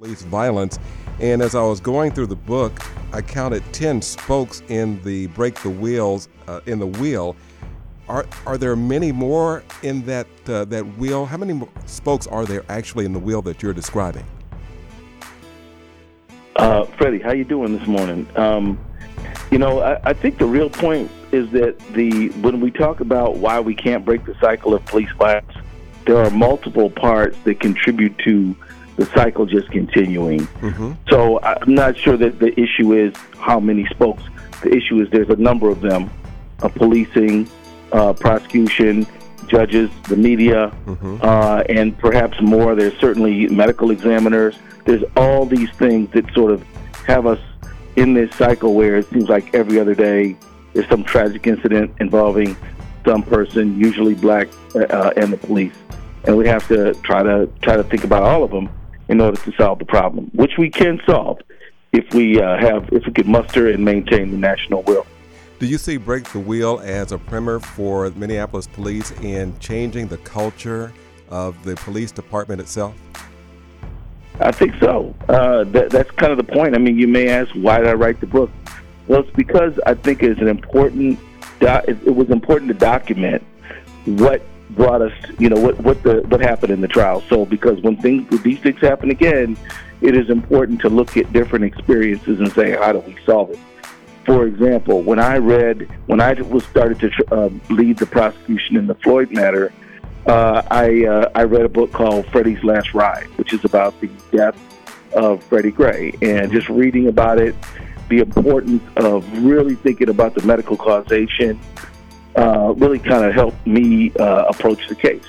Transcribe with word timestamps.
police 0.00 0.22
violence. 0.22 0.78
And 1.20 1.42
as 1.42 1.54
I 1.54 1.62
was 1.62 1.78
going 1.78 2.12
through 2.12 2.28
the 2.28 2.34
book, 2.34 2.72
I 3.12 3.20
counted 3.20 3.62
10 3.74 4.00
spokes 4.00 4.62
in 4.68 5.02
the 5.02 5.26
break 5.28 5.56
the 5.56 5.68
wheels 5.68 6.30
uh, 6.48 6.60
in 6.64 6.78
the 6.78 6.86
wheel. 6.86 7.36
Are, 8.08 8.24
are 8.46 8.56
there 8.56 8.74
many 8.76 9.12
more 9.12 9.62
in 9.82 10.06
that 10.06 10.26
uh, 10.48 10.64
that 10.64 10.86
wheel? 10.96 11.26
How 11.26 11.36
many 11.36 11.60
spokes 11.84 12.26
are 12.26 12.46
there 12.46 12.64
actually 12.70 13.04
in 13.04 13.12
the 13.12 13.18
wheel 13.18 13.42
that 13.42 13.62
you're 13.62 13.74
describing? 13.74 14.24
Uh, 16.56 16.86
Freddie, 16.96 17.18
how 17.20 17.32
you 17.32 17.44
doing 17.44 17.78
this 17.78 17.86
morning? 17.86 18.26
Um, 18.36 18.78
you 19.50 19.58
know, 19.58 19.80
I, 19.80 20.00
I 20.02 20.12
think 20.14 20.38
the 20.38 20.46
real 20.46 20.70
point 20.70 21.10
is 21.30 21.50
that 21.50 21.78
the 21.92 22.30
when 22.40 22.62
we 22.62 22.70
talk 22.70 23.00
about 23.00 23.36
why 23.36 23.60
we 23.60 23.74
can't 23.74 24.06
break 24.06 24.24
the 24.24 24.34
cycle 24.40 24.72
of 24.72 24.82
police 24.86 25.12
violence, 25.18 25.52
there 26.06 26.16
are 26.16 26.30
multiple 26.30 26.88
parts 26.88 27.36
that 27.44 27.60
contribute 27.60 28.16
to 28.20 28.56
the 29.00 29.06
cycle 29.14 29.46
just 29.46 29.70
continuing. 29.70 30.40
Mm-hmm. 30.40 30.92
So 31.08 31.40
I'm 31.42 31.74
not 31.74 31.96
sure 31.96 32.18
that 32.18 32.38
the 32.38 32.52
issue 32.60 32.92
is 32.92 33.14
how 33.38 33.58
many 33.58 33.86
spokes. 33.86 34.22
The 34.62 34.74
issue 34.74 35.00
is 35.00 35.08
there's 35.10 35.30
a 35.30 35.36
number 35.36 35.70
of 35.70 35.80
them: 35.80 36.10
uh, 36.62 36.68
policing, 36.68 37.48
uh, 37.92 38.12
prosecution, 38.12 39.06
judges, 39.46 39.90
the 40.08 40.16
media, 40.16 40.70
mm-hmm. 40.84 41.16
uh, 41.22 41.62
and 41.70 41.98
perhaps 41.98 42.42
more. 42.42 42.74
There's 42.74 42.98
certainly 42.98 43.48
medical 43.48 43.90
examiners. 43.90 44.56
There's 44.84 45.02
all 45.16 45.46
these 45.46 45.70
things 45.72 46.10
that 46.12 46.30
sort 46.34 46.52
of 46.52 46.62
have 47.06 47.26
us 47.26 47.40
in 47.96 48.12
this 48.12 48.30
cycle 48.36 48.74
where 48.74 48.96
it 48.96 49.08
seems 49.08 49.30
like 49.30 49.54
every 49.54 49.80
other 49.80 49.94
day 49.94 50.36
there's 50.74 50.88
some 50.90 51.04
tragic 51.04 51.46
incident 51.46 51.90
involving 52.00 52.54
some 53.06 53.22
person, 53.22 53.80
usually 53.80 54.14
black, 54.14 54.48
uh, 54.74 55.10
and 55.16 55.32
the 55.32 55.38
police, 55.38 55.74
and 56.24 56.36
we 56.36 56.46
have 56.46 56.68
to 56.68 56.92
try 57.02 57.22
to 57.22 57.48
try 57.62 57.76
to 57.76 57.84
think 57.84 58.04
about 58.04 58.24
all 58.24 58.44
of 58.44 58.50
them 58.50 58.68
in 59.10 59.20
order 59.20 59.36
to 59.42 59.52
solve 59.58 59.80
the 59.80 59.84
problem, 59.84 60.30
which 60.34 60.52
we 60.56 60.70
can 60.70 61.00
solve 61.04 61.38
if 61.92 62.14
we 62.14 62.40
uh, 62.40 62.56
have 62.58 62.88
if 62.92 63.04
we 63.04 63.12
can 63.12 63.30
muster 63.30 63.68
and 63.68 63.84
maintain 63.84 64.30
the 64.30 64.38
national 64.38 64.82
will. 64.84 65.04
Do 65.58 65.66
you 65.66 65.76
see 65.76 65.96
Break 65.98 66.24
the 66.30 66.38
Wheel 66.38 66.80
as 66.82 67.12
a 67.12 67.18
primer 67.18 67.58
for 67.58 68.08
Minneapolis 68.12 68.68
police 68.68 69.10
in 69.20 69.58
changing 69.58 70.06
the 70.06 70.16
culture 70.18 70.92
of 71.28 71.62
the 71.64 71.74
police 71.74 72.12
department 72.12 72.60
itself? 72.60 72.94
I 74.38 74.52
think 74.52 74.74
so. 74.80 75.14
Uh, 75.28 75.64
that, 75.64 75.90
that's 75.90 76.10
kind 76.12 76.32
of 76.32 76.38
the 76.38 76.50
point. 76.50 76.74
I 76.74 76.78
mean, 76.78 76.96
you 76.96 77.08
may 77.08 77.28
ask, 77.28 77.50
why 77.50 77.78
did 77.78 77.88
I 77.88 77.92
write 77.92 78.20
the 78.20 78.26
book? 78.26 78.50
Well, 79.06 79.20
it's 79.20 79.36
because 79.36 79.78
I 79.84 79.94
think 79.94 80.22
it's 80.22 80.40
an 80.40 80.48
important. 80.48 81.18
Do- 81.58 81.82
it 81.88 82.14
was 82.14 82.30
important 82.30 82.68
to 82.68 82.74
document 82.74 83.42
what 84.06 84.40
brought 84.74 85.02
us, 85.02 85.12
you 85.38 85.48
know, 85.48 85.60
what 85.60 85.78
what 85.80 86.02
the 86.02 86.22
what 86.28 86.40
happened 86.40 86.72
in 86.72 86.80
the 86.80 86.88
trial. 86.88 87.22
So 87.28 87.44
because 87.44 87.80
when 87.80 87.96
things 87.96 88.30
when 88.30 88.42
these 88.42 88.58
things 88.60 88.80
happen 88.80 89.10
again, 89.10 89.56
it 90.00 90.16
is 90.16 90.30
important 90.30 90.80
to 90.82 90.88
look 90.88 91.16
at 91.16 91.32
different 91.32 91.64
experiences 91.64 92.40
and 92.40 92.50
say 92.52 92.72
how 92.72 92.92
do 92.92 93.00
we 93.00 93.16
solve 93.24 93.50
it. 93.50 93.58
For 94.24 94.46
example, 94.46 95.02
when 95.02 95.18
I 95.18 95.38
read 95.38 95.88
when 96.06 96.20
I 96.20 96.34
was 96.34 96.64
started 96.64 97.00
to 97.00 97.34
uh, 97.34 97.50
lead 97.68 97.98
the 97.98 98.06
prosecution 98.06 98.76
in 98.76 98.86
the 98.86 98.94
Floyd 98.96 99.30
matter, 99.30 99.72
uh, 100.26 100.62
I 100.70 101.04
uh, 101.04 101.30
I 101.34 101.44
read 101.44 101.62
a 101.62 101.68
book 101.68 101.92
called 101.92 102.26
Freddie's 102.26 102.62
Last 102.62 102.94
Ride, 102.94 103.26
which 103.36 103.52
is 103.52 103.64
about 103.64 103.98
the 104.00 104.10
death 104.30 104.58
of 105.14 105.42
Freddie 105.44 105.72
Gray, 105.72 106.14
and 106.22 106.52
just 106.52 106.68
reading 106.68 107.08
about 107.08 107.40
it, 107.40 107.56
the 108.08 108.18
importance 108.18 108.82
of 108.96 109.26
really 109.42 109.74
thinking 109.74 110.08
about 110.08 110.34
the 110.34 110.42
medical 110.46 110.76
causation 110.76 111.58
uh, 112.36 112.74
really 112.76 112.98
kind 112.98 113.24
of 113.24 113.34
helped 113.34 113.66
me 113.66 114.12
uh, 114.18 114.44
approach 114.48 114.88
the 114.88 114.94
case. 114.94 115.24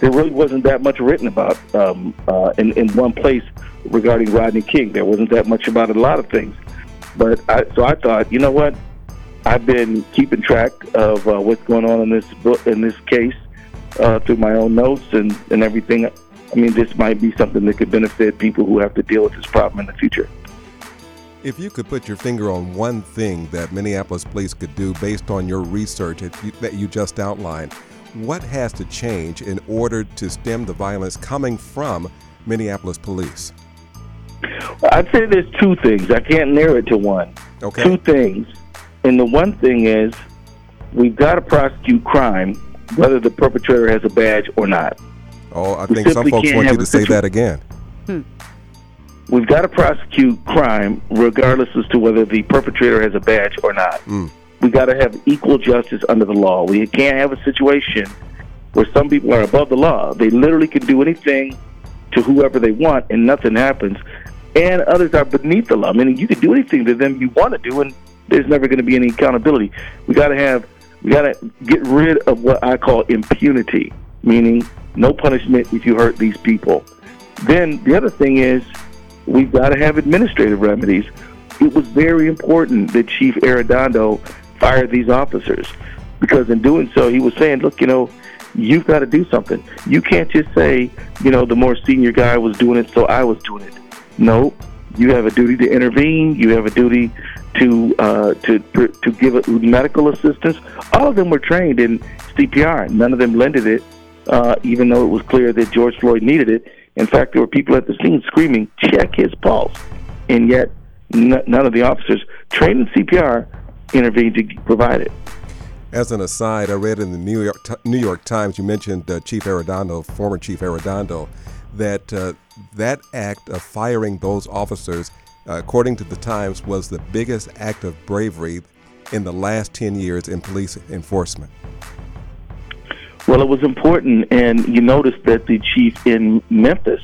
There 0.00 0.10
really 0.10 0.30
wasn't 0.30 0.64
that 0.64 0.82
much 0.82 0.98
written 0.98 1.28
about 1.28 1.56
um, 1.74 2.12
uh, 2.26 2.52
in, 2.58 2.72
in 2.72 2.88
one 2.94 3.12
place 3.12 3.44
regarding 3.84 4.32
Rodney 4.32 4.62
King. 4.62 4.92
There 4.92 5.04
wasn't 5.04 5.30
that 5.30 5.46
much 5.46 5.68
about 5.68 5.90
a 5.90 5.94
lot 5.94 6.18
of 6.18 6.26
things. 6.28 6.56
But 7.16 7.40
I, 7.48 7.64
so 7.74 7.84
I 7.84 7.94
thought, 7.94 8.32
you 8.32 8.38
know 8.38 8.50
what? 8.50 8.74
I've 9.44 9.66
been 9.66 10.02
keeping 10.12 10.40
track 10.40 10.72
of 10.94 11.26
uh, 11.26 11.40
what's 11.40 11.62
going 11.64 11.88
on 11.88 12.00
in 12.00 12.10
this 12.10 12.26
book, 12.34 12.66
in 12.66 12.80
this 12.80 12.98
case, 13.06 13.34
uh, 13.98 14.18
through 14.20 14.36
my 14.36 14.52
own 14.54 14.74
notes 14.74 15.04
and, 15.12 15.36
and 15.50 15.62
everything. 15.62 16.06
I 16.06 16.54
mean, 16.54 16.72
this 16.74 16.94
might 16.96 17.20
be 17.20 17.32
something 17.36 17.64
that 17.64 17.78
could 17.78 17.90
benefit 17.90 18.38
people 18.38 18.64
who 18.64 18.78
have 18.78 18.94
to 18.94 19.02
deal 19.02 19.24
with 19.24 19.34
this 19.34 19.46
problem 19.46 19.80
in 19.80 19.86
the 19.86 19.94
future. 19.94 20.28
If 21.44 21.58
you 21.58 21.70
could 21.70 21.88
put 21.88 22.06
your 22.06 22.16
finger 22.16 22.52
on 22.52 22.72
one 22.72 23.02
thing 23.02 23.48
that 23.48 23.72
Minneapolis 23.72 24.22
police 24.22 24.54
could 24.54 24.72
do 24.76 24.94
based 24.94 25.28
on 25.28 25.48
your 25.48 25.60
research 25.60 26.20
that 26.60 26.74
you 26.74 26.86
just 26.86 27.18
outlined, 27.18 27.72
what 28.14 28.44
has 28.44 28.72
to 28.74 28.84
change 28.84 29.42
in 29.42 29.58
order 29.66 30.04
to 30.04 30.30
stem 30.30 30.64
the 30.64 30.72
violence 30.72 31.16
coming 31.16 31.58
from 31.58 32.08
Minneapolis 32.46 32.96
police? 32.96 33.52
I'd 34.92 35.10
say 35.10 35.26
there's 35.26 35.50
two 35.58 35.74
things. 35.76 36.12
I 36.12 36.20
can't 36.20 36.52
narrow 36.52 36.76
it 36.76 36.86
to 36.86 36.96
one. 36.96 37.34
Okay. 37.60 37.82
Two 37.82 37.96
things. 37.96 38.46
And 39.02 39.18
the 39.18 39.24
one 39.24 39.52
thing 39.54 39.86
is 39.86 40.14
we've 40.92 41.16
got 41.16 41.34
to 41.34 41.40
prosecute 41.40 42.04
crime 42.04 42.54
whether 42.94 43.18
the 43.18 43.30
perpetrator 43.30 43.90
has 43.90 44.04
a 44.04 44.10
badge 44.10 44.48
or 44.56 44.68
not. 44.68 44.96
Oh, 45.50 45.74
I 45.74 45.86
we 45.86 45.96
think 45.96 46.08
some 46.08 46.30
folks 46.30 46.52
want 46.54 46.70
you 46.70 46.76
to 46.76 46.86
say 46.86 47.04
that 47.04 47.24
again. 47.24 47.60
Hmm 48.06 48.22
we've 49.32 49.46
got 49.46 49.62
to 49.62 49.68
prosecute 49.68 50.44
crime 50.44 51.00
regardless 51.10 51.70
as 51.74 51.86
to 51.88 51.98
whether 51.98 52.24
the 52.24 52.42
perpetrator 52.42 53.02
has 53.02 53.14
a 53.14 53.20
badge 53.20 53.56
or 53.64 53.72
not. 53.72 53.98
Mm. 54.02 54.30
We 54.60 54.70
got 54.70 54.84
to 54.84 54.94
have 54.94 55.20
equal 55.26 55.58
justice 55.58 56.04
under 56.08 56.26
the 56.26 56.34
law. 56.34 56.64
We 56.64 56.86
can't 56.86 57.16
have 57.16 57.32
a 57.32 57.42
situation 57.42 58.06
where 58.74 58.86
some 58.92 59.08
people 59.08 59.32
are 59.32 59.42
above 59.42 59.70
the 59.70 59.76
law. 59.76 60.12
They 60.12 60.28
literally 60.30 60.68
can 60.68 60.86
do 60.86 61.00
anything 61.02 61.58
to 62.12 62.22
whoever 62.22 62.58
they 62.58 62.72
want 62.72 63.06
and 63.10 63.26
nothing 63.26 63.56
happens. 63.56 63.96
And 64.54 64.82
others 64.82 65.14
are 65.14 65.24
beneath 65.24 65.68
the 65.68 65.76
law. 65.76 65.88
I 65.88 65.92
mean, 65.94 66.14
you 66.16 66.28
can 66.28 66.38
do 66.38 66.52
anything 66.52 66.84
to 66.84 66.94
them 66.94 67.18
you 67.20 67.30
want 67.30 67.52
to 67.52 67.70
do, 67.70 67.80
and 67.80 67.94
there's 68.28 68.46
never 68.46 68.68
going 68.68 68.76
to 68.76 68.84
be 68.84 68.96
any 68.96 69.08
accountability. 69.08 69.72
We 70.06 70.14
got 70.14 70.28
to 70.28 70.36
have, 70.36 70.68
we 71.00 71.10
got 71.10 71.22
to 71.22 71.50
get 71.64 71.80
rid 71.86 72.18
of 72.28 72.42
what 72.42 72.62
I 72.62 72.76
call 72.76 73.00
impunity, 73.04 73.94
meaning 74.22 74.62
no 74.94 75.14
punishment 75.14 75.72
if 75.72 75.86
you 75.86 75.96
hurt 75.96 76.18
these 76.18 76.36
people. 76.36 76.84
Then 77.44 77.82
the 77.84 77.96
other 77.96 78.10
thing 78.10 78.36
is 78.36 78.62
we've 79.26 79.52
got 79.52 79.70
to 79.70 79.78
have 79.78 79.98
administrative 79.98 80.60
remedies. 80.60 81.06
It 81.60 81.72
was 81.72 81.86
very 81.88 82.26
important 82.26 82.92
that 82.92 83.08
Chief 83.08 83.34
Arradondo 83.36 84.20
fired 84.58 84.90
these 84.90 85.08
officers 85.08 85.66
because 86.20 86.50
in 86.50 86.62
doing 86.62 86.90
so, 86.94 87.08
he 87.08 87.18
was 87.18 87.34
saying, 87.34 87.60
look, 87.60 87.80
you 87.80 87.86
know, 87.86 88.08
you've 88.54 88.86
got 88.86 89.00
to 89.00 89.06
do 89.06 89.24
something. 89.28 89.62
You 89.86 90.00
can't 90.00 90.30
just 90.30 90.52
say, 90.54 90.90
you 91.22 91.30
know, 91.30 91.44
the 91.44 91.56
more 91.56 91.76
senior 91.76 92.12
guy 92.12 92.38
was 92.38 92.56
doing 92.58 92.78
it, 92.78 92.90
so 92.90 93.06
I 93.06 93.24
was 93.24 93.42
doing 93.42 93.64
it. 93.64 93.74
No, 94.18 94.54
you 94.96 95.10
have 95.10 95.26
a 95.26 95.30
duty 95.30 95.56
to 95.64 95.70
intervene. 95.70 96.36
You 96.36 96.50
have 96.50 96.66
a 96.66 96.70
duty 96.70 97.10
to 97.54 97.94
uh, 97.98 98.34
to 98.34 98.58
to 98.58 99.12
give 99.12 99.48
medical 99.48 100.08
assistance. 100.08 100.58
All 100.92 101.08
of 101.08 101.16
them 101.16 101.30
were 101.30 101.38
trained 101.38 101.80
in 101.80 101.98
CPR. 102.36 102.90
None 102.90 103.12
of 103.12 103.18
them 103.18 103.34
lended 103.34 103.66
it, 103.66 103.82
uh, 104.28 104.56
even 104.62 104.88
though 104.88 105.04
it 105.04 105.08
was 105.08 105.22
clear 105.22 105.52
that 105.52 105.70
George 105.70 105.98
Floyd 105.98 106.22
needed 106.22 106.48
it. 106.48 106.72
In 106.96 107.06
fact, 107.06 107.32
there 107.32 107.40
were 107.40 107.48
people 107.48 107.74
at 107.74 107.86
the 107.86 107.96
scene 108.02 108.22
screaming, 108.26 108.70
check 108.78 109.14
his 109.14 109.34
pulse. 109.36 109.72
And 110.28 110.48
yet, 110.48 110.70
n- 111.14 111.42
none 111.46 111.66
of 111.66 111.72
the 111.72 111.82
officers 111.82 112.22
trained 112.50 112.88
in 112.88 113.04
CPR 113.04 113.46
intervened 113.94 114.34
to 114.34 114.60
provide 114.64 115.00
it. 115.00 115.12
As 115.92 116.10
an 116.10 116.20
aside, 116.22 116.70
I 116.70 116.74
read 116.74 116.98
in 116.98 117.12
the 117.12 117.18
New 117.18 117.42
York, 117.42 117.84
New 117.84 117.98
York 117.98 118.24
Times, 118.24 118.56
you 118.56 118.64
mentioned 118.64 119.10
uh, 119.10 119.20
Chief 119.20 119.44
Arradondo, 119.44 120.04
former 120.04 120.38
Chief 120.38 120.60
Arradondo, 120.60 121.28
that 121.74 122.10
uh, 122.12 122.32
that 122.74 123.00
act 123.12 123.48
of 123.50 123.62
firing 123.62 124.18
those 124.18 124.46
officers, 124.46 125.10
uh, 125.46 125.54
according 125.54 125.96
to 125.96 126.04
the 126.04 126.16
Times, 126.16 126.64
was 126.64 126.88
the 126.88 126.98
biggest 127.12 127.48
act 127.56 127.84
of 127.84 127.94
bravery 128.06 128.62
in 129.12 129.24
the 129.24 129.32
last 129.32 129.74
10 129.74 129.94
years 129.94 130.28
in 130.28 130.40
police 130.40 130.78
enforcement. 130.90 131.50
Well, 133.28 133.40
it 133.40 133.48
was 133.48 133.62
important, 133.62 134.32
and 134.32 134.66
you 134.66 134.80
noticed 134.80 135.24
that 135.24 135.46
the 135.46 135.60
chief 135.60 136.06
in 136.06 136.42
Memphis 136.50 137.02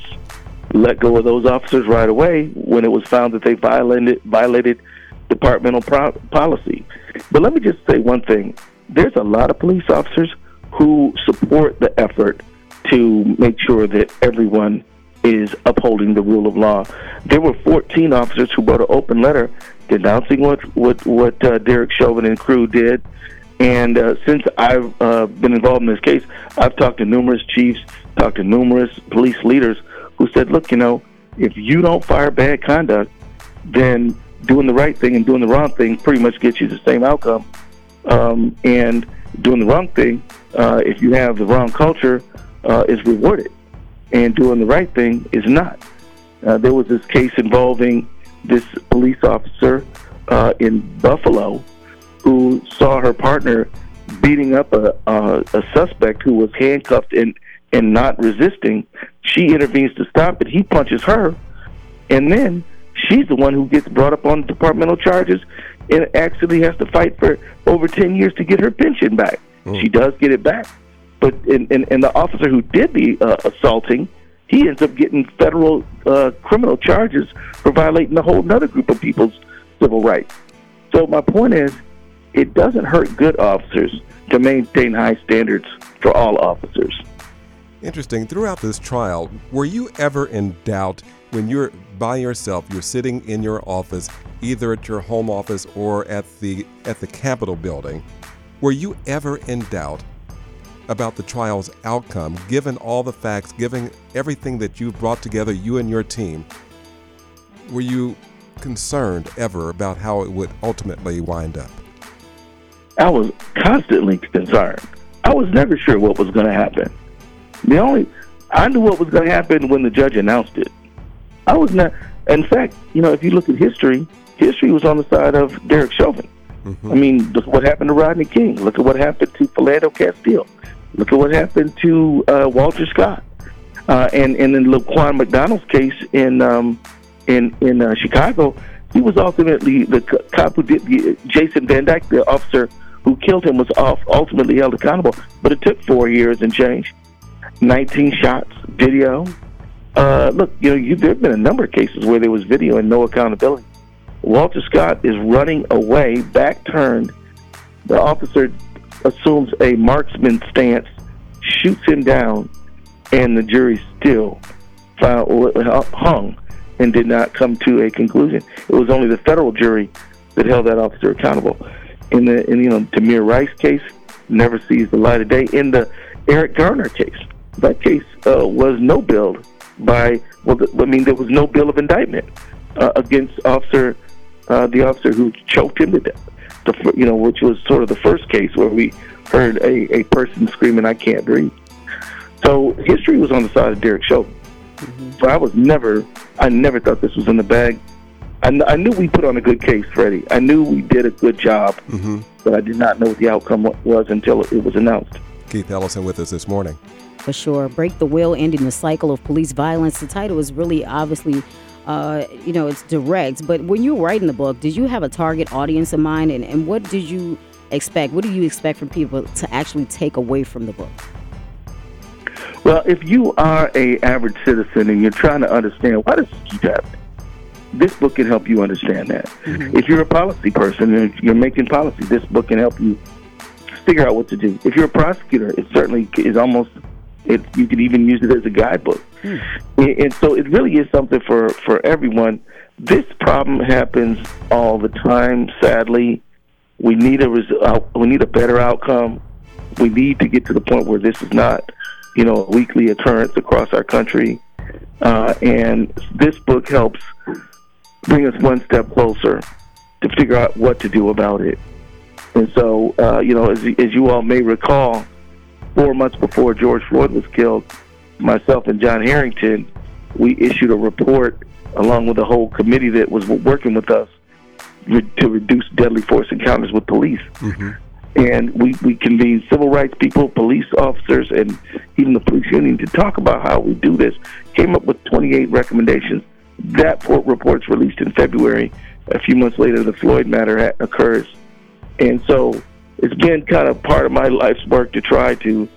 let 0.74 0.98
go 0.98 1.16
of 1.16 1.24
those 1.24 1.46
officers 1.46 1.86
right 1.86 2.08
away 2.08 2.48
when 2.48 2.84
it 2.84 2.90
was 2.90 3.04
found 3.04 3.32
that 3.34 3.42
they 3.42 3.54
violated 3.54 4.20
violated 4.24 4.80
departmental 5.28 5.80
pro- 5.80 6.12
policy. 6.30 6.84
But 7.30 7.42
let 7.42 7.54
me 7.54 7.60
just 7.60 7.78
say 7.88 7.98
one 7.98 8.22
thing: 8.22 8.56
there's 8.88 9.14
a 9.16 9.22
lot 9.22 9.50
of 9.50 9.58
police 9.58 9.88
officers 9.88 10.34
who 10.72 11.14
support 11.24 11.78
the 11.80 11.98
effort 11.98 12.42
to 12.90 13.24
make 13.38 13.58
sure 13.60 13.86
that 13.86 14.12
everyone 14.22 14.84
is 15.24 15.54
upholding 15.66 16.14
the 16.14 16.22
rule 16.22 16.46
of 16.46 16.56
law. 16.56 16.84
There 17.26 17.40
were 17.40 17.54
14 17.64 18.12
officers 18.12 18.50
who 18.52 18.62
wrote 18.62 18.80
an 18.80 18.86
open 18.88 19.20
letter 19.20 19.50
denouncing 19.88 20.40
what 20.40 20.60
what 20.76 21.04
what 21.06 21.42
uh, 21.44 21.58
Derek 21.58 21.92
Chauvin 21.92 22.24
and 22.24 22.38
crew 22.38 22.66
did 22.66 23.02
and 23.60 23.98
uh, 23.98 24.14
since 24.24 24.42
I've 24.56 24.94
uh, 25.00 25.26
been 25.26 25.52
involved 25.52 25.82
in 25.82 25.86
this 25.86 26.00
case, 26.00 26.24
I've 26.56 26.76
talked 26.76 26.98
to 26.98 27.04
numerous 27.04 27.42
chiefs, 27.46 27.80
talked 28.16 28.36
to 28.36 28.44
numerous 28.44 28.96
police 29.10 29.36
leaders 29.44 29.76
who 30.16 30.28
said, 30.32 30.50
look, 30.50 30.70
you 30.70 30.76
know, 30.76 31.02
if 31.36 31.56
you 31.56 31.80
don't 31.80 32.04
fire 32.04 32.30
bad 32.30 32.62
conduct, 32.62 33.10
then 33.64 34.20
doing 34.42 34.66
the 34.66 34.74
right 34.74 34.96
thing 34.96 35.16
and 35.16 35.26
doing 35.26 35.40
the 35.40 35.46
wrong 35.46 35.72
thing 35.74 35.96
pretty 35.96 36.20
much 36.20 36.38
gets 36.40 36.60
you 36.60 36.68
the 36.68 36.80
same 36.84 37.02
outcome. 37.02 37.44
Um, 38.04 38.56
and 38.64 39.06
doing 39.42 39.60
the 39.60 39.66
wrong 39.66 39.88
thing, 39.88 40.22
uh, 40.54 40.80
if 40.84 41.02
you 41.02 41.12
have 41.12 41.36
the 41.36 41.44
wrong 41.44 41.70
culture, 41.70 42.22
uh, 42.64 42.84
is 42.88 43.02
rewarded. 43.04 43.52
And 44.12 44.34
doing 44.34 44.60
the 44.60 44.66
right 44.66 44.92
thing 44.94 45.28
is 45.32 45.44
not. 45.46 45.82
Uh, 46.46 46.58
there 46.58 46.72
was 46.72 46.86
this 46.86 47.04
case 47.06 47.32
involving 47.36 48.08
this 48.44 48.64
police 48.90 49.22
officer 49.22 49.84
uh, 50.28 50.54
in 50.60 50.80
Buffalo 50.98 51.62
who 52.28 52.62
saw 52.76 53.00
her 53.00 53.14
partner 53.14 53.70
beating 54.20 54.54
up 54.54 54.70
a, 54.74 54.94
a, 55.06 55.42
a 55.54 55.62
suspect 55.72 56.22
who 56.22 56.34
was 56.34 56.50
handcuffed 56.58 57.14
and, 57.14 57.34
and 57.72 57.94
not 57.94 58.18
resisting. 58.18 58.86
She 59.22 59.46
intervenes 59.46 59.94
to 59.94 60.04
stop 60.10 60.42
it. 60.42 60.48
He 60.48 60.62
punches 60.62 61.02
her, 61.04 61.34
and 62.10 62.30
then 62.30 62.64
she's 62.94 63.26
the 63.28 63.34
one 63.34 63.54
who 63.54 63.66
gets 63.66 63.88
brought 63.88 64.12
up 64.12 64.26
on 64.26 64.46
departmental 64.46 64.98
charges 64.98 65.40
and 65.90 66.06
actually 66.14 66.60
has 66.60 66.76
to 66.76 66.86
fight 66.92 67.18
for 67.18 67.38
over 67.66 67.88
10 67.88 68.14
years 68.14 68.34
to 68.34 68.44
get 68.44 68.60
her 68.60 68.70
pension 68.70 69.16
back. 69.16 69.40
Mm. 69.64 69.80
She 69.80 69.88
does 69.88 70.12
get 70.18 70.30
it 70.30 70.42
back. 70.42 70.66
But 71.20 71.32
and, 71.46 71.70
and, 71.72 71.90
and 71.90 72.02
the 72.02 72.14
officer 72.14 72.50
who 72.50 72.60
did 72.60 72.92
the 72.92 73.16
uh, 73.22 73.36
assaulting, 73.44 74.06
he 74.48 74.68
ends 74.68 74.82
up 74.82 74.94
getting 74.96 75.24
federal 75.38 75.82
uh, 76.04 76.32
criminal 76.42 76.76
charges 76.76 77.26
for 77.54 77.72
violating 77.72 78.18
a 78.18 78.22
whole 78.22 78.52
other 78.52 78.68
group 78.68 78.90
of 78.90 79.00
people's 79.00 79.32
civil 79.80 80.02
rights. 80.02 80.34
So 80.94 81.06
my 81.06 81.20
point 81.20 81.54
is, 81.54 81.72
it 82.34 82.54
doesn't 82.54 82.84
hurt 82.84 83.14
good 83.16 83.38
officers 83.38 84.00
to 84.30 84.38
maintain 84.38 84.92
high 84.92 85.16
standards 85.24 85.66
for 86.00 86.16
all 86.16 86.38
officers. 86.38 87.00
Interesting. 87.82 88.26
Throughout 88.26 88.60
this 88.60 88.78
trial, 88.78 89.30
were 89.52 89.64
you 89.64 89.88
ever 89.98 90.26
in 90.26 90.56
doubt 90.64 91.02
when 91.30 91.48
you're 91.48 91.70
by 91.98 92.16
yourself, 92.16 92.64
you're 92.70 92.82
sitting 92.82 93.26
in 93.28 93.42
your 93.42 93.62
office, 93.68 94.08
either 94.40 94.72
at 94.72 94.88
your 94.88 95.00
home 95.00 95.28
office 95.30 95.66
or 95.74 96.06
at 96.06 96.24
the 96.40 96.66
at 96.84 97.00
the 97.00 97.06
Capitol 97.06 97.56
building, 97.56 98.02
were 98.60 98.72
you 98.72 98.96
ever 99.06 99.36
in 99.48 99.60
doubt 99.70 100.02
about 100.88 101.16
the 101.16 101.22
trial's 101.22 101.70
outcome, 101.84 102.36
given 102.48 102.76
all 102.78 103.02
the 103.02 103.12
facts, 103.12 103.52
given 103.52 103.90
everything 104.14 104.58
that 104.58 104.80
you've 104.80 104.98
brought 104.98 105.22
together, 105.22 105.52
you 105.52 105.78
and 105.78 105.88
your 105.88 106.02
team? 106.02 106.44
Were 107.70 107.82
you 107.82 108.16
concerned 108.60 109.30
ever 109.36 109.70
about 109.70 109.98
how 109.98 110.22
it 110.22 110.30
would 110.30 110.50
ultimately 110.62 111.20
wind 111.20 111.58
up? 111.58 111.70
I 112.98 113.10
was 113.10 113.30
constantly 113.54 114.18
concerned. 114.18 114.80
I 115.24 115.32
was 115.32 115.48
never 115.50 115.76
sure 115.76 115.98
what 115.98 116.18
was 116.18 116.30
going 116.30 116.46
to 116.46 116.52
happen. 116.52 116.92
The 117.64 117.78
only 117.78 118.06
I 118.50 118.68
knew 118.68 118.80
what 118.80 118.98
was 118.98 119.10
going 119.10 119.26
to 119.26 119.30
happen 119.30 119.68
when 119.68 119.82
the 119.82 119.90
judge 119.90 120.16
announced 120.16 120.56
it. 120.56 120.72
I 121.46 121.56
was 121.56 121.74
not. 121.74 121.92
In 122.28 122.44
fact, 122.44 122.74
you 122.92 123.02
know, 123.02 123.12
if 123.12 123.22
you 123.22 123.30
look 123.30 123.48
at 123.48 123.56
history, 123.56 124.06
history 124.36 124.70
was 124.70 124.84
on 124.84 124.96
the 124.96 125.04
side 125.04 125.34
of 125.34 125.66
Derek 125.68 125.92
Chauvin. 125.92 126.28
Mm-hmm. 126.64 126.92
I 126.92 126.94
mean, 126.94 127.32
look 127.32 127.46
what 127.46 127.62
happened 127.62 127.88
to 127.88 127.94
Rodney 127.94 128.24
King. 128.24 128.62
Look 128.62 128.78
at 128.78 128.84
what 128.84 128.96
happened 128.96 129.32
to 129.34 129.48
Philando 129.48 129.94
Castile. 129.94 130.46
Look 130.94 131.12
at 131.12 131.18
what 131.18 131.32
happened 131.32 131.76
to 131.82 132.24
uh, 132.28 132.48
Walter 132.52 132.86
Scott. 132.86 133.22
Uh, 133.88 134.08
and 134.12 134.36
and 134.36 134.54
in 134.54 134.64
Laquan 134.64 135.16
McDonald's 135.16 135.64
case 135.66 135.94
in 136.12 136.42
um, 136.42 136.78
in 137.26 137.56
in 137.60 137.80
uh, 137.80 137.94
Chicago, 137.94 138.54
he 138.92 139.00
was 139.00 139.16
ultimately 139.16 139.84
the 139.84 140.00
cop 140.32 140.56
who 140.56 140.62
did 140.62 140.82
the, 140.84 141.16
Jason 141.26 141.66
Van 141.66 141.84
Dyke, 141.84 142.06
the 142.08 142.28
officer 142.28 142.68
who 143.08 143.16
killed 143.16 143.44
him, 143.44 143.56
was 143.56 143.70
off, 143.78 143.98
ultimately 144.08 144.56
held 144.56 144.74
accountable. 144.74 145.14
But 145.42 145.52
it 145.52 145.62
took 145.62 145.82
four 145.84 146.08
years 146.08 146.42
and 146.42 146.52
change. 146.52 146.94
19 147.62 148.12
shots, 148.20 148.52
video. 148.68 149.24
Uh, 149.96 150.30
look, 150.34 150.52
you 150.60 150.70
know, 150.70 150.76
you, 150.76 150.94
there 150.94 151.10
have 151.10 151.22
been 151.22 151.32
a 151.32 151.36
number 151.36 151.64
of 151.64 151.72
cases 151.72 152.04
where 152.04 152.20
there 152.20 152.30
was 152.30 152.44
video 152.44 152.76
and 152.76 152.88
no 152.88 153.04
accountability. 153.04 153.64
Walter 154.20 154.60
Scott 154.60 155.02
is 155.04 155.16
running 155.20 155.64
away, 155.70 156.20
back 156.20 156.62
turned. 156.66 157.10
The 157.86 157.98
officer 157.98 158.52
assumes 159.06 159.54
a 159.60 159.72
marksman 159.74 160.42
stance, 160.50 160.86
shoots 161.40 161.84
him 161.86 162.02
down, 162.02 162.50
and 163.10 163.38
the 163.38 163.42
jury 163.42 163.80
still 163.98 164.38
found, 165.00 165.30
hung 165.94 166.36
and 166.78 166.92
did 166.92 167.06
not 167.06 167.32
come 167.32 167.56
to 167.56 167.84
a 167.84 167.90
conclusion. 167.90 168.42
It 168.68 168.74
was 168.74 168.90
only 168.90 169.08
the 169.08 169.18
federal 169.18 169.50
jury 169.50 169.88
that 170.34 170.44
held 170.44 170.66
that 170.66 170.78
officer 170.78 171.10
accountable. 171.10 171.56
In 172.10 172.24
the 172.24 172.48
in, 172.50 172.62
you 172.62 172.70
know 172.70 172.80
Tamir 172.80 173.26
Rice 173.26 173.52
case, 173.58 173.82
never 174.28 174.58
sees 174.60 174.90
the 174.90 174.96
light 174.96 175.20
of 175.20 175.28
day. 175.28 175.46
In 175.52 175.70
the 175.70 175.90
Eric 176.28 176.54
Garner 176.54 176.88
case, 176.88 177.16
that 177.58 177.82
case 177.82 178.04
uh, 178.26 178.46
was 178.46 178.80
no 178.80 179.00
bill 179.02 179.36
by 179.80 180.20
well, 180.44 180.56
the, 180.56 180.68
I 180.80 180.86
mean 180.86 181.04
there 181.04 181.14
was 181.14 181.28
no 181.28 181.46
bill 181.46 181.68
of 181.68 181.78
indictment 181.78 182.28
uh, 182.76 182.92
against 182.96 183.34
officer 183.44 183.96
uh, 184.48 184.66
the 184.66 184.86
officer 184.86 185.12
who 185.12 185.32
choked 185.46 185.80
him 185.80 185.92
to 185.92 186.00
death. 186.00 186.30
The 186.64 186.92
you 186.96 187.04
know 187.04 187.16
which 187.16 187.40
was 187.42 187.58
sort 187.66 187.82
of 187.82 187.88
the 187.88 187.96
first 187.96 188.28
case 188.28 188.54
where 188.56 188.68
we 188.68 188.92
heard 189.30 189.58
a, 189.58 189.94
a 189.94 190.04
person 190.04 190.48
screaming, 190.48 190.84
"I 190.86 190.94
can't 190.94 191.24
breathe." 191.24 191.52
So 192.44 192.72
history 192.72 193.18
was 193.18 193.30
on 193.30 193.42
the 193.42 193.48
side 193.50 193.72
of 193.72 193.80
Derek 193.80 194.04
Chauvin. 194.04 194.34
Mm-hmm. 194.76 195.10
So 195.18 195.28
I 195.28 195.36
was 195.36 195.54
never, 195.54 196.06
I 196.38 196.48
never 196.48 196.78
thought 196.78 197.00
this 197.00 197.14
was 197.16 197.28
in 197.28 197.36
the 197.36 197.42
bag. 197.42 197.78
I, 198.42 198.60
I 198.66 198.76
knew 198.76 198.90
we 198.92 199.08
put 199.08 199.24
on 199.24 199.36
a 199.36 199.40
good 199.40 199.60
case, 199.60 199.84
Freddie. 199.92 200.24
I 200.30 200.40
knew 200.40 200.62
we 200.62 200.82
did 200.82 201.06
a 201.06 201.10
good 201.10 201.38
job, 201.38 201.74
mm-hmm. 201.88 202.20
but 202.44 202.54
I 202.54 202.60
did 202.60 202.76
not 202.76 203.00
know 203.00 203.08
what 203.08 203.18
the 203.18 203.28
outcome 203.28 203.64
was 203.84 204.10
until 204.10 204.42
it 204.42 204.64
was 204.64 204.76
announced. 204.76 205.18
Keith 205.50 205.70
Ellison 205.70 206.04
with 206.04 206.18
us 206.20 206.30
this 206.30 206.46
morning. 206.46 206.78
For 207.18 207.32
sure. 207.32 207.68
Break 207.68 207.98
the 207.98 208.06
Wheel, 208.06 208.34
Ending 208.34 208.64
the 208.64 208.70
Cycle 208.70 209.10
of 209.10 209.22
Police 209.24 209.52
Violence. 209.52 210.00
The 210.00 210.06
title 210.06 210.38
is 210.38 210.52
really 210.52 210.84
obviously, 210.84 211.42
uh, 211.86 212.24
you 212.44 212.52
know, 212.52 212.68
it's 212.68 212.82
direct. 212.82 213.46
But 213.46 213.62
when 213.62 213.82
you 213.82 213.94
were 213.94 214.06
writing 214.06 214.26
the 214.26 214.32
book, 214.32 214.60
did 214.60 214.76
you 214.76 214.86
have 214.86 215.02
a 215.02 215.08
target 215.08 215.52
audience 215.52 215.92
in 215.92 216.00
mind? 216.00 216.30
And, 216.30 216.44
and 216.44 216.66
what 216.66 216.84
did 216.84 217.02
you 217.02 217.36
expect? 217.70 218.12
What 218.12 218.22
do 218.22 218.32
you 218.32 218.44
expect 218.44 218.78
from 218.78 218.88
people 218.88 219.24
to 219.24 219.52
actually 219.52 219.86
take 219.86 220.16
away 220.16 220.44
from 220.44 220.66
the 220.66 220.72
book? 220.72 220.90
Well, 222.64 222.82
if 222.86 223.02
you 223.04 223.34
are 223.36 223.70
a 223.74 223.98
average 224.00 224.36
citizen 224.44 224.90
and 224.90 225.00
you're 225.00 225.10
trying 225.10 225.40
to 225.40 225.50
understand 225.50 226.04
why 226.04 226.16
does 226.16 226.28
this 226.28 226.38
keep 226.50 226.62
happening, 226.62 227.00
this 227.72 227.94
book 227.96 228.16
can 228.16 228.26
help 228.26 228.48
you 228.48 228.62
understand 228.62 229.08
that. 229.08 229.26
Mm-hmm. 229.44 229.76
If 229.76 229.88
you're 229.88 230.00
a 230.00 230.06
policy 230.06 230.50
person 230.50 230.94
and 230.94 231.14
you're 231.20 231.34
making 231.34 231.66
policy, 231.66 232.04
this 232.04 232.24
book 232.26 232.48
can 232.48 232.58
help 232.58 232.80
you 232.80 232.98
figure 233.84 234.06
out 234.06 234.14
what 234.14 234.28
to 234.28 234.36
do. 234.36 234.58
If 234.64 234.76
you're 234.76 234.86
a 234.86 234.88
prosecutor, 234.88 235.48
it 235.58 235.66
certainly 235.72 236.08
is 236.18 236.36
almost 236.36 236.70
it, 237.24 237.40
you 237.56 237.66
could 237.66 237.80
even 237.80 238.08
use 238.08 238.22
it 238.22 238.30
as 238.30 238.44
a 238.44 238.50
guidebook. 238.50 239.02
Mm. 239.22 239.60
And, 239.76 239.88
and 239.88 240.14
so 240.14 240.34
it 240.34 240.48
really 240.48 240.76
is 240.76 240.90
something 240.90 241.20
for, 241.20 241.50
for 241.50 241.84
everyone. 241.84 242.40
This 242.78 243.04
problem 243.20 243.60
happens 243.60 244.18
all 244.50 244.78
the 244.78 244.88
time, 244.88 245.50
sadly. 245.60 246.22
We 246.78 246.94
need 246.94 247.22
a 247.22 247.28
res- 247.28 247.50
uh, 247.60 247.80
we 247.94 248.06
need 248.06 248.22
a 248.22 248.26
better 248.26 248.58
outcome. 248.58 249.20
We 249.78 249.88
need 249.88 250.20
to 250.20 250.28
get 250.28 250.46
to 250.46 250.52
the 250.52 250.60
point 250.60 250.86
where 250.86 251.00
this 251.00 251.20
is 251.22 251.32
not, 251.32 251.68
you 252.16 252.24
know, 252.24 252.44
a 252.44 252.50
weekly 252.50 252.90
occurrence 252.90 253.36
across 253.36 253.72
our 253.72 253.84
country. 253.84 254.40
Uh, 255.00 255.34
and 255.42 255.92
this 256.14 256.38
book 256.40 256.68
helps 256.68 257.00
bring 258.08 258.26
us 258.26 258.40
one 258.42 258.64
step 258.64 258.90
closer 258.92 259.40
to 260.00 260.08
figure 260.16 260.36
out 260.36 260.56
what 260.56 260.80
to 260.80 260.88
do 260.88 261.10
about 261.10 261.40
it. 261.40 261.58
And 262.34 262.50
so, 262.54 262.94
uh, 262.98 263.20
you 263.20 263.34
know, 263.34 263.50
as, 263.50 263.58
as 263.78 263.92
you 263.92 264.10
all 264.10 264.22
may 264.22 264.40
recall, 264.40 265.04
four 265.74 265.94
months 265.94 266.16
before 266.16 266.54
George 266.54 266.82
Floyd 266.88 267.10
was 267.10 267.26
killed, 267.28 267.64
myself 268.18 268.66
and 268.66 268.80
John 268.80 269.04
Harrington, 269.04 269.70
we 270.16 270.36
issued 270.38 270.70
a 270.70 270.76
report 270.76 271.46
along 271.76 272.06
with 272.06 272.18
a 272.18 272.24
whole 272.24 272.48
committee 272.48 272.88
that 272.90 273.10
was 273.10 273.26
working 273.28 273.74
with 273.74 273.90
us 273.90 274.08
to 274.86 275.28
reduce 275.28 275.68
deadly 275.74 276.02
force 276.02 276.26
encounters 276.30 276.72
with 276.72 276.86
police. 276.86 277.20
Mm-hmm. 277.34 277.70
And 278.16 278.52
we, 278.54 278.74
we 278.82 278.96
convened 278.96 279.44
civil 279.50 279.68
rights 279.68 279.94
people, 280.00 280.28
police 280.28 280.64
officers, 280.78 281.30
and 281.30 281.56
even 281.98 282.14
the 282.14 282.20
police 282.20 282.46
union 282.50 282.78
to 282.78 282.86
talk 282.86 283.18
about 283.18 283.42
how 283.42 283.60
we 283.60 283.74
do 283.74 283.96
this. 283.96 284.14
Came 284.54 284.74
up 284.74 284.84
with 284.84 285.02
28 285.04 285.50
recommendations. 285.50 286.24
That 286.58 287.02
report, 287.02 287.26
report's 287.26 287.68
released 287.68 288.00
in 288.00 288.12
February. 288.12 288.72
A 289.08 289.18
few 289.20 289.36
months 289.36 289.58
later, 289.58 289.82
the 289.82 289.92
Floyd 289.92 290.26
matter 290.26 290.58
ha- 290.58 290.72
occurs. 290.80 291.26
And 291.98 292.22
so 292.26 292.60
it's 292.98 293.14
been 293.14 293.44
kind 293.46 293.68
of 293.68 293.82
part 293.82 294.06
of 294.06 294.12
my 294.12 294.28
life's 294.28 294.64
work 294.66 294.92
to 294.92 295.00
try 295.00 295.34
to 295.36 295.68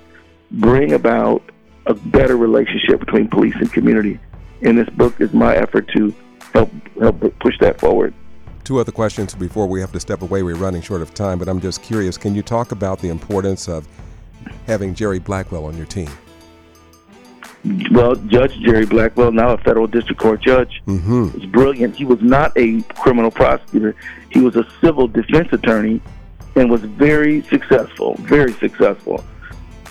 bring 0.51 0.93
about 0.93 1.43
a 1.85 1.93
better 1.93 2.37
relationship 2.37 2.99
between 2.99 3.27
police 3.27 3.55
and 3.55 3.71
community. 3.71 4.19
And 4.61 4.77
this 4.77 4.89
book 4.89 5.19
is 5.19 5.33
my 5.33 5.55
effort 5.55 5.89
to 5.95 6.13
help 6.53 6.71
help 6.99 7.39
push 7.39 7.57
that 7.59 7.79
forward. 7.79 8.13
Two 8.63 8.77
other 8.77 8.91
questions 8.91 9.33
before 9.33 9.65
we 9.65 9.81
have 9.81 9.91
to 9.93 9.99
step 9.99 10.21
away. 10.21 10.43
We're 10.43 10.55
running 10.55 10.81
short 10.81 11.01
of 11.01 11.13
time, 11.13 11.39
but 11.39 11.47
I'm 11.49 11.59
just 11.59 11.81
curious. 11.81 12.17
Can 12.17 12.35
you 12.35 12.43
talk 12.43 12.71
about 12.71 12.99
the 12.99 13.09
importance 13.09 13.67
of 13.67 13.87
having 14.67 14.93
Jerry 14.93 15.19
Blackwell 15.19 15.65
on 15.65 15.75
your 15.77 15.87
team? 15.87 16.09
Well, 17.91 18.15
Judge 18.15 18.57
Jerry 18.59 18.85
Blackwell, 18.85 19.31
now 19.31 19.51
a 19.51 19.57
federal 19.57 19.85
district 19.85 20.19
court 20.19 20.41
judge, 20.41 20.81
mm-hmm. 20.87 21.37
is 21.37 21.45
brilliant. 21.45 21.95
He 21.95 22.05
was 22.05 22.21
not 22.21 22.51
a 22.57 22.81
criminal 22.95 23.29
prosecutor; 23.29 23.95
he 24.29 24.41
was 24.41 24.55
a 24.55 24.65
civil 24.81 25.07
defense 25.07 25.49
attorney 25.51 26.01
and 26.55 26.69
was 26.69 26.81
very 26.81 27.41
successful, 27.43 28.15
very 28.19 28.53
successful. 28.53 29.23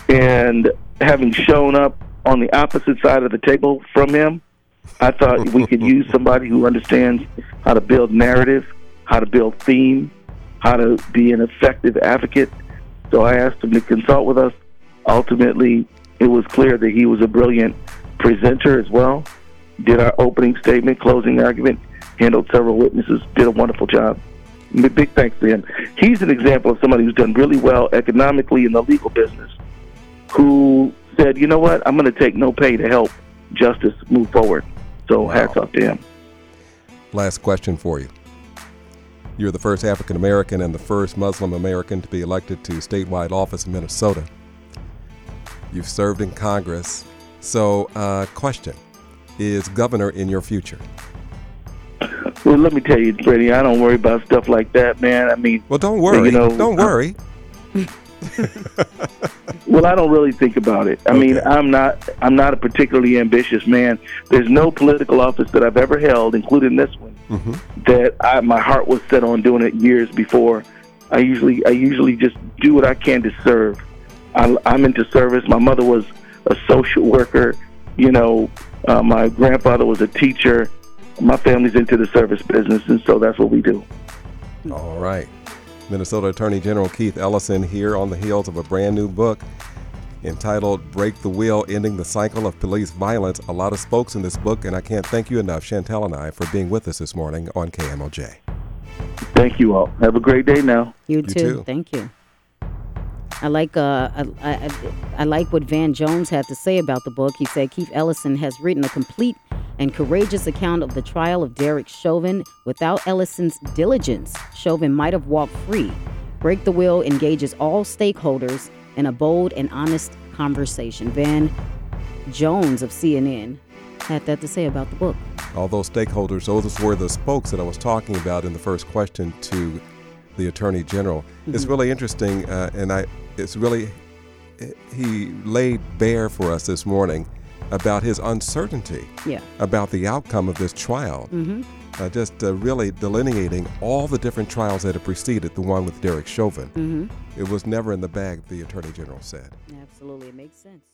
And 0.09 0.73
having 1.01 1.33
shown 1.33 1.75
up 1.75 2.03
on 2.27 2.41
the 2.41 2.53
opposite 2.53 3.01
side 3.01 3.23
of 3.23 3.31
the 3.31 3.39
table 3.39 3.83
from 3.93 4.13
him, 4.13 4.43
I 5.01 5.13
thought 5.13 5.49
we 5.55 5.67
could 5.67 5.83
use 5.83 6.11
somebody 6.11 6.49
who 6.49 6.67
understands 6.67 7.23
how 7.65 7.75
to 7.75 7.81
build 7.81 8.11
narrative, 8.11 8.67
how 9.05 9.21
to 9.21 9.27
build 9.27 9.59
theme, 9.61 10.11
how 10.59 10.77
to 10.77 10.99
be 11.13 11.33
an 11.33 11.41
effective 11.41 11.97
advocate. 11.99 12.51
So 13.11 13.23
I 13.23 13.37
asked 13.37 13.63
him 13.63 13.73
to 13.73 13.81
consult 13.81 14.27
with 14.27 14.39
us. 14.39 14.53
Ultimately, 15.07 15.89
it 16.21 16.27
was 16.27 16.45
clear 16.47 16.79
that 16.79 16.91
he 16.91 17.07
was 17.07 17.21
a 17.23 17.27
brilliant 17.27 17.75
presenter 18.19 18.79
as 18.79 18.89
well. 18.91 19.25
did 19.83 19.99
our 19.99 20.15
opening 20.19 20.55
statement, 20.57 21.01
closing 21.01 21.41
argument, 21.41 21.81
handled 22.19 22.47
several 22.53 22.77
witnesses, 22.77 23.23
did 23.35 23.47
a 23.47 23.51
wonderful 23.51 23.87
job. 23.87 24.21
Big 24.73 25.11
thanks 25.13 25.39
to 25.41 25.47
him. 25.47 25.65
He's 25.99 26.21
an 26.21 26.31
example 26.31 26.71
of 26.71 26.79
somebody 26.81 27.05
who's 27.05 27.15
done 27.15 27.33
really 27.33 27.57
well 27.57 27.89
economically 27.93 28.67
in 28.67 28.73
the 28.73 28.83
legal 28.83 29.09
business, 29.11 29.51
who 30.31 30.93
said, 31.17 31.39
you 31.39 31.47
know 31.47 31.59
what, 31.59 31.83
I'm 31.87 31.97
going 31.97 32.13
to 32.13 32.19
take 32.19 32.37
no 32.37 32.53
pay 32.53 32.77
to 32.77 32.87
help 32.87 33.11
justice 33.55 33.95
move 34.11 34.31
forward. 34.31 34.65
So 35.09 35.23
wow. 35.23 35.33
hats 35.33 35.57
off 35.57 35.73
to 35.73 35.81
him. 35.81 35.99
Last 37.13 37.39
question 37.39 37.77
for 37.77 37.99
you. 37.99 38.09
You're 39.39 39.51
the 39.51 39.59
first 39.59 39.85
African 39.85 40.17
American 40.17 40.61
and 40.61 40.75
the 40.75 40.79
first 40.79 41.17
Muslim 41.17 41.55
American 41.55 42.03
to 42.03 42.09
be 42.09 42.21
elected 42.21 42.63
to 42.65 42.73
statewide 42.75 43.33
office 43.33 43.65
in 43.65 43.73
Minnesota. 43.73 44.25
You've 45.73 45.89
served 45.89 46.21
in 46.21 46.31
Congress. 46.33 47.05
So, 47.41 47.91
uh, 47.95 48.27
question 48.35 48.75
Is 49.39 49.69
governor 49.69 50.11
in 50.11 50.29
your 50.29 50.41
future? 50.41 50.79
Well, 52.45 52.57
let 52.57 52.73
me 52.73 52.81
tell 52.81 52.99
you, 52.99 53.15
Freddie, 53.23 53.53
I 53.53 53.63
don't 53.63 53.81
worry 53.81 53.97
about 53.97 54.25
stuff 54.25 54.49
like 54.49 54.73
that, 54.73 55.01
man. 55.01 55.31
I 55.31 55.35
mean, 55.35 55.63
well, 55.69 55.79
don't 55.79 56.01
worry. 56.01 56.31
You 56.31 56.33
know, 56.33 56.57
don't 56.57 56.77
worry. 56.77 57.15
well, 59.67 59.87
I 59.87 59.95
don't 59.95 60.11
really 60.11 60.33
think 60.33 60.57
about 60.57 60.87
it. 60.87 61.01
I 61.07 61.11
okay. 61.11 61.19
mean, 61.19 61.41
I'm 61.45 61.71
not 61.71 62.09
I'm 62.23 62.35
not 62.35 62.55
a 62.55 62.57
particularly 62.57 63.19
ambitious 63.19 63.67
man. 63.67 63.99
There's 64.29 64.49
no 64.49 64.71
political 64.71 65.21
office 65.21 65.51
that 65.51 65.63
I've 65.63 65.77
ever 65.77 65.99
held, 65.99 66.35
including 66.35 66.77
this 66.77 66.95
one, 66.97 67.15
mm-hmm. 67.29 67.83
that 67.85 68.17
I, 68.21 68.41
my 68.41 68.61
heart 68.61 68.89
was 68.89 69.01
set 69.11 69.23
on 69.23 69.43
doing 69.43 69.63
it 69.63 69.75
years 69.75 70.11
before. 70.11 70.65
I 71.11 71.19
usually 71.19 71.65
I 71.67 71.71
usually 71.71 72.17
just 72.17 72.37
do 72.59 72.75
what 72.75 72.85
I 72.85 72.95
can 72.95 73.23
to 73.23 73.33
serve. 73.43 73.83
I, 74.35 74.57
I'm 74.67 74.85
into 74.85 75.09
service. 75.11 75.47
My 75.49 75.59
mother 75.59 75.85
was 75.85 76.05
a 76.47 76.57
social 76.67 77.05
worker. 77.05 77.55
You 77.97 78.13
know, 78.13 78.51
uh, 78.89 79.03
my 79.03 79.29
grandfather 79.29 79.85
was 79.85 80.01
a 80.01 80.09
teacher. 80.09 80.71
My 81.21 81.37
family's 81.37 81.75
into 81.75 81.97
the 81.97 82.07
service 82.07 82.43
business, 82.43 82.83
and 82.89 83.03
so 83.03 83.19
that's 83.19 83.39
what 83.39 83.51
we 83.51 83.61
do. 83.61 83.85
All 84.71 84.99
right. 84.99 85.29
Minnesota 85.91 86.29
Attorney 86.29 86.61
General 86.61 86.89
Keith 86.89 87.19
Ellison 87.19 87.63
here 87.63 87.97
on 87.97 88.11
the 88.11 88.17
heels 88.17 88.47
of 88.47 88.57
a 88.57 88.63
brand 88.63 88.95
new 88.95 89.09
book 89.09 89.41
entitled 90.25 90.89
Break 90.91 91.21
the 91.23 91.29
Wheel 91.29 91.65
Ending 91.69 91.97
the 91.97 92.05
Cycle 92.05 92.47
of 92.47 92.59
Police 92.61 92.91
Violence. 92.91 93.39
A 93.49 93.53
lot 93.53 93.73
of 93.73 93.81
spokes 93.81 94.15
in 94.15 94.23
this 94.23 94.37
book, 94.37 94.65
and 94.65 94.77
I 94.77 94.81
can't 94.81 95.07
thank 95.07 95.31
you 95.31 95.39
enough, 95.39 95.65
Chantel 95.65 96.05
and 96.05 96.15
I, 96.15 96.31
for 96.31 96.47
being 96.53 96.71
with 96.71 96.89
us 96.89 96.99
this 96.99 97.15
morning 97.15 97.49
on 97.55 97.71
KMOJ. 97.71 98.37
Thank 99.35 99.59
you 99.59 99.75
all. 99.75 99.87
Have 100.01 100.17
a 100.17 100.21
great 100.21 100.47
day 100.47 100.61
now. 100.63 100.95
You, 101.07 101.19
you 101.19 101.23
too. 101.23 101.35
too. 101.35 101.65
Thank 101.65 101.93
you. 101.93 102.11
I 103.43 103.49
like 103.49 103.77
uh, 103.77 104.11
I, 104.15 104.25
I, 104.43 104.71
I 105.19 105.25
like 105.25 105.53
what 105.53 105.65
Van 105.65 105.95
Jones 105.95 106.29
had 106.29 106.47
to 106.49 106.55
say 106.55 106.79
about 106.79 107.05
the 107.05 107.11
book. 107.11 107.35
He 107.39 107.47
said 107.47 107.71
Keith 107.71 107.91
Ellison 107.93 108.37
has 108.37 108.59
written 108.61 108.85
a 108.85 108.89
complete 108.91 109.37
and 109.79 109.95
courageous 109.95 110.47
account 110.47 110.83
of 110.83 110.93
the 110.93 111.01
trial 111.01 111.43
of 111.43 111.55
Derek 111.55 111.89
Chauvin. 111.89 112.45
Without 112.67 113.07
Ellison's 113.07 113.59
diligence, 113.75 114.37
Chauvin 114.55 114.95
might 114.95 115.15
have 115.15 115.27
walked 115.27 115.57
free. 115.67 115.91
Break 116.39 116.65
the 116.65 116.73
Wheel 116.73 117.01
engages 117.03 117.55
all 117.55 117.83
stakeholders 117.83 118.71
in 118.97 119.07
a 119.07 119.13
bold 119.13 119.55
and 119.55 119.71
honest 119.71 120.13
conversation. 120.35 121.11
Van 121.11 121.51
Jones 122.31 122.83
of 122.83 122.91
CNN 122.91 123.57
had 124.03 124.25
that 124.27 124.43
to 124.43 124.49
say 124.49 124.67
about 124.67 124.91
the 124.91 124.97
book. 124.97 125.17
All 125.57 125.67
those 125.67 125.89
stakeholders, 125.89 126.45
those 126.45 126.79
were 126.81 126.95
the 126.95 127.09
spokes 127.09 127.51
that 127.51 127.61
I 127.61 127.63
was 127.63 127.79
talking 127.79 128.17
about 128.17 128.45
in 128.45 128.53
the 128.53 128.59
first 128.59 128.87
question 128.89 129.33
to 129.43 129.81
the 130.41 130.49
Attorney 130.49 130.83
General. 130.83 131.23
Mm-hmm. 131.23 131.55
It's 131.55 131.67
really 131.67 131.91
interesting, 131.91 132.49
uh, 132.49 132.71
and 132.75 132.93
I, 132.93 133.07
it's 133.37 133.57
really, 133.57 133.91
he 134.95 135.27
laid 135.45 135.81
bare 135.99 136.29
for 136.29 136.51
us 136.51 136.67
this 136.67 136.85
morning 136.87 137.29
about 137.71 138.03
his 138.03 138.19
uncertainty 138.19 139.07
yeah. 139.27 139.41
about 139.59 139.91
the 139.91 140.07
outcome 140.07 140.49
of 140.49 140.57
this 140.57 140.73
trial. 140.73 141.29
Mm-hmm. 141.33 141.63
Uh, 142.03 142.09
just 142.09 142.43
uh, 142.43 142.55
really 142.55 142.91
delineating 142.93 143.69
all 143.83 144.09
the 144.09 144.17
different 144.17 144.49
trials 144.49 144.83
that 144.83 144.95
have 144.95 145.05
preceded 145.05 145.55
the 145.55 145.61
one 145.61 145.85
with 145.85 146.01
Derek 146.01 146.27
Chauvin. 146.27 146.69
Mm-hmm. 146.71 147.41
It 147.41 147.49
was 147.49 147.67
never 147.67 147.93
in 147.93 148.01
the 148.01 148.09
bag, 148.09 148.43
the 148.49 148.63
Attorney 148.63 148.91
General 148.93 149.21
said. 149.21 149.51
Absolutely. 149.83 150.29
It 150.29 150.35
makes 150.35 150.57
sense. 150.57 150.85